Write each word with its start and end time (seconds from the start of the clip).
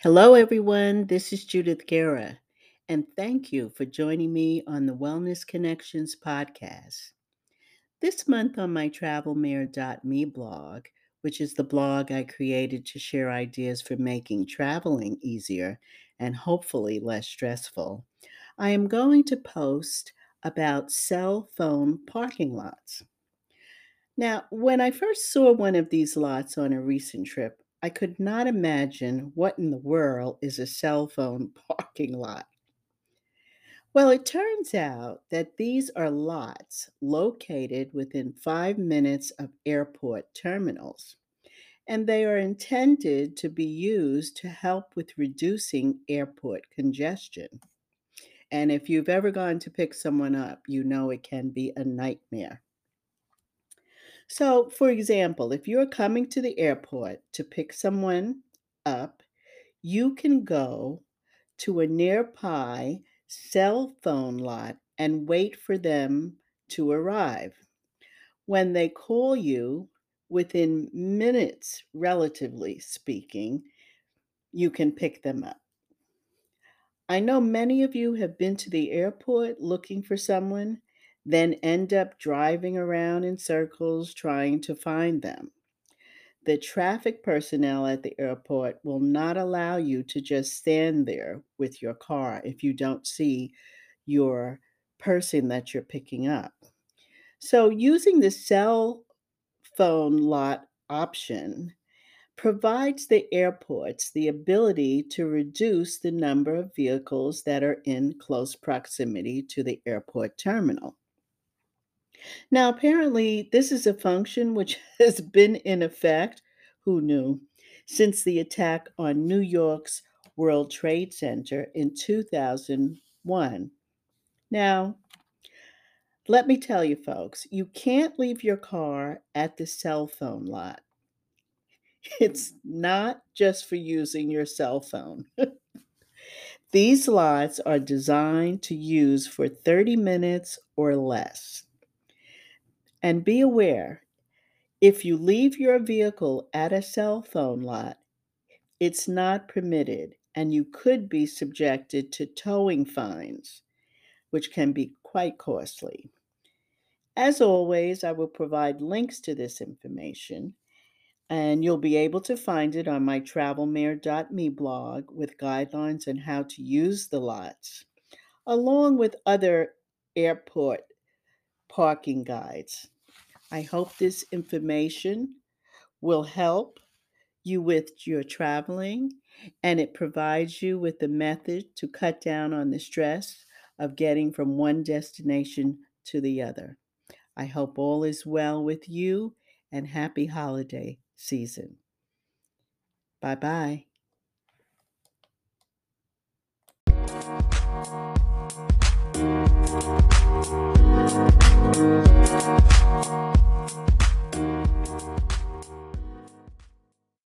Hello, 0.00 0.34
everyone. 0.34 1.06
This 1.06 1.32
is 1.32 1.46
Judith 1.46 1.86
Guerra, 1.86 2.38
and 2.86 3.06
thank 3.16 3.50
you 3.50 3.70
for 3.70 3.86
joining 3.86 4.30
me 4.30 4.62
on 4.66 4.84
the 4.84 4.94
Wellness 4.94 5.44
Connections 5.46 6.14
podcast. 6.14 7.12
This 8.02 8.28
month 8.28 8.58
on 8.58 8.74
my 8.74 8.90
travelmare.me 8.90 10.24
blog, 10.26 10.84
which 11.22 11.40
is 11.40 11.54
the 11.54 11.64
blog 11.64 12.12
I 12.12 12.24
created 12.24 12.84
to 12.84 12.98
share 12.98 13.30
ideas 13.30 13.80
for 13.80 13.96
making 13.96 14.48
traveling 14.48 15.16
easier 15.22 15.80
and 16.20 16.36
hopefully 16.36 17.00
less 17.00 17.26
stressful, 17.26 18.04
I 18.58 18.68
am 18.68 18.88
going 18.88 19.24
to 19.24 19.36
post 19.38 20.12
about 20.42 20.92
cell 20.92 21.48
phone 21.56 22.00
parking 22.06 22.54
lots. 22.54 23.02
Now, 24.18 24.44
when 24.50 24.82
I 24.82 24.90
first 24.90 25.32
saw 25.32 25.52
one 25.52 25.74
of 25.74 25.88
these 25.88 26.18
lots 26.18 26.58
on 26.58 26.74
a 26.74 26.82
recent 26.82 27.26
trip, 27.26 27.62
I 27.86 27.88
could 27.88 28.18
not 28.18 28.48
imagine 28.48 29.30
what 29.36 29.60
in 29.60 29.70
the 29.70 29.76
world 29.76 30.38
is 30.42 30.58
a 30.58 30.66
cell 30.66 31.06
phone 31.06 31.52
parking 31.68 32.18
lot. 32.18 32.48
Well, 33.94 34.10
it 34.10 34.26
turns 34.26 34.74
out 34.74 35.22
that 35.30 35.56
these 35.56 35.88
are 35.90 36.10
lots 36.10 36.90
located 37.00 37.94
within 37.94 38.32
five 38.32 38.76
minutes 38.76 39.30
of 39.38 39.50
airport 39.64 40.34
terminals, 40.34 41.14
and 41.86 42.08
they 42.08 42.24
are 42.24 42.38
intended 42.38 43.36
to 43.36 43.48
be 43.48 43.62
used 43.62 44.36
to 44.38 44.48
help 44.48 44.96
with 44.96 45.16
reducing 45.16 46.00
airport 46.08 46.68
congestion. 46.70 47.60
And 48.50 48.72
if 48.72 48.88
you've 48.88 49.08
ever 49.08 49.30
gone 49.30 49.60
to 49.60 49.70
pick 49.70 49.94
someone 49.94 50.34
up, 50.34 50.62
you 50.66 50.82
know 50.82 51.10
it 51.10 51.22
can 51.22 51.50
be 51.50 51.72
a 51.76 51.84
nightmare. 51.84 52.62
So, 54.28 54.70
for 54.70 54.88
example, 54.90 55.52
if 55.52 55.66
you're 55.68 55.86
coming 55.86 56.28
to 56.30 56.40
the 56.40 56.58
airport 56.58 57.22
to 57.32 57.44
pick 57.44 57.72
someone 57.72 58.42
up, 58.84 59.22
you 59.82 60.14
can 60.14 60.44
go 60.44 61.04
to 61.58 61.80
a 61.80 61.86
nearby 61.86 63.02
cell 63.28 63.96
phone 64.02 64.38
lot 64.38 64.78
and 64.98 65.28
wait 65.28 65.56
for 65.60 65.78
them 65.78 66.38
to 66.68 66.90
arrive. 66.90 67.54
When 68.46 68.72
they 68.72 68.88
call 68.88 69.36
you, 69.36 69.90
within 70.28 70.90
minutes, 70.92 71.84
relatively 71.94 72.78
speaking, 72.80 73.64
you 74.52 74.70
can 74.70 74.92
pick 74.92 75.22
them 75.22 75.44
up. 75.44 75.60
I 77.08 77.18
know 77.18 77.40
many 77.40 77.82
of 77.82 77.96
you 77.96 78.14
have 78.14 78.38
been 78.38 78.54
to 78.58 78.70
the 78.70 78.92
airport 78.92 79.60
looking 79.60 80.04
for 80.04 80.16
someone 80.16 80.82
then 81.28 81.54
end 81.54 81.92
up 81.92 82.18
driving 82.20 82.78
around 82.78 83.24
in 83.24 83.36
circles 83.36 84.14
trying 84.14 84.60
to 84.60 84.76
find 84.76 85.20
them. 85.20 85.50
The 86.44 86.56
traffic 86.56 87.24
personnel 87.24 87.84
at 87.88 88.04
the 88.04 88.14
airport 88.20 88.78
will 88.84 89.00
not 89.00 89.36
allow 89.36 89.76
you 89.76 90.04
to 90.04 90.20
just 90.20 90.56
stand 90.56 91.04
there 91.04 91.42
with 91.58 91.82
your 91.82 91.94
car 91.94 92.40
if 92.44 92.62
you 92.62 92.72
don't 92.72 93.04
see 93.04 93.52
your 94.06 94.60
person 94.98 95.48
that 95.48 95.74
you're 95.74 95.82
picking 95.82 96.28
up. 96.28 96.52
So, 97.40 97.70
using 97.70 98.20
the 98.20 98.30
cell 98.30 99.02
phone 99.76 100.18
lot 100.18 100.68
option 100.88 101.74
provides 102.36 103.08
the 103.08 103.26
airports 103.32 104.12
the 104.12 104.28
ability 104.28 105.02
to 105.02 105.26
reduce 105.26 105.98
the 105.98 106.12
number 106.12 106.54
of 106.54 106.74
vehicles 106.76 107.42
that 107.42 107.64
are 107.64 107.80
in 107.84 108.14
close 108.20 108.54
proximity 108.54 109.42
to 109.42 109.64
the 109.64 109.80
airport 109.86 110.38
terminal. 110.38 110.96
Now, 112.50 112.68
apparently, 112.68 113.48
this 113.52 113.72
is 113.72 113.86
a 113.86 113.94
function 113.94 114.54
which 114.54 114.78
has 114.98 115.20
been 115.20 115.56
in 115.56 115.82
effect, 115.82 116.42
who 116.80 117.00
knew, 117.00 117.40
since 117.86 118.22
the 118.22 118.40
attack 118.40 118.88
on 118.98 119.26
New 119.26 119.40
York's 119.40 120.02
World 120.36 120.70
Trade 120.70 121.12
Center 121.14 121.68
in 121.74 121.94
2001. 121.94 123.70
Now, 124.50 124.96
let 126.28 126.46
me 126.46 126.58
tell 126.58 126.84
you, 126.84 126.96
folks, 126.96 127.46
you 127.50 127.66
can't 127.66 128.18
leave 128.18 128.42
your 128.42 128.56
car 128.56 129.20
at 129.34 129.56
the 129.56 129.66
cell 129.66 130.06
phone 130.06 130.44
lot. 130.44 130.80
It's 132.20 132.52
not 132.64 133.22
just 133.34 133.68
for 133.68 133.76
using 133.76 134.30
your 134.30 134.46
cell 134.46 134.80
phone. 134.80 135.26
These 136.72 137.08
lots 137.08 137.60
are 137.60 137.78
designed 137.78 138.62
to 138.64 138.74
use 138.74 139.26
for 139.26 139.48
30 139.48 139.96
minutes 139.96 140.58
or 140.76 140.96
less. 140.96 141.65
And 143.06 143.22
be 143.22 143.40
aware 143.40 144.02
if 144.80 145.04
you 145.04 145.16
leave 145.16 145.58
your 145.58 145.78
vehicle 145.78 146.48
at 146.52 146.72
a 146.72 146.82
cell 146.82 147.22
phone 147.22 147.62
lot, 147.62 148.00
it's 148.80 149.06
not 149.06 149.46
permitted 149.46 150.16
and 150.34 150.52
you 150.52 150.64
could 150.64 151.08
be 151.08 151.24
subjected 151.24 152.10
to 152.14 152.26
towing 152.26 152.84
fines, 152.84 153.62
which 154.30 154.50
can 154.50 154.72
be 154.72 154.94
quite 155.04 155.38
costly. 155.38 156.10
As 157.14 157.40
always, 157.40 158.02
I 158.02 158.10
will 158.10 158.26
provide 158.26 158.80
links 158.80 159.20
to 159.20 159.36
this 159.36 159.60
information, 159.60 160.54
and 161.30 161.62
you'll 161.62 161.78
be 161.78 161.94
able 161.94 162.22
to 162.22 162.36
find 162.36 162.74
it 162.74 162.88
on 162.88 163.04
my 163.04 163.20
travelmare.me 163.20 164.48
blog 164.48 165.12
with 165.12 165.38
guidelines 165.38 166.08
on 166.08 166.16
how 166.16 166.42
to 166.42 166.60
use 166.60 167.06
the 167.06 167.20
lots, 167.20 167.84
along 168.48 168.98
with 168.98 169.14
other 169.24 169.74
airport 170.16 170.80
parking 171.68 172.24
guides. 172.24 172.88
I 173.56 173.62
hope 173.62 173.96
this 173.96 174.22
information 174.32 175.36
will 176.02 176.24
help 176.24 176.78
you 177.42 177.62
with 177.62 178.06
your 178.06 178.22
traveling 178.22 179.12
and 179.62 179.80
it 179.80 179.94
provides 179.94 180.60
you 180.60 180.78
with 180.78 180.98
the 180.98 181.08
method 181.08 181.74
to 181.76 181.88
cut 181.88 182.20
down 182.20 182.52
on 182.52 182.70
the 182.70 182.78
stress 182.78 183.46
of 183.78 183.96
getting 183.96 184.30
from 184.30 184.58
one 184.58 184.82
destination 184.82 185.78
to 186.04 186.20
the 186.20 186.42
other. 186.42 186.76
I 187.34 187.46
hope 187.46 187.78
all 187.78 188.04
is 188.04 188.26
well 188.26 188.62
with 188.62 188.90
you 188.90 189.36
and 189.72 189.86
happy 189.86 190.26
holiday 190.26 190.98
season. 191.16 191.76
Bye 193.22 193.36
bye. 193.36 193.86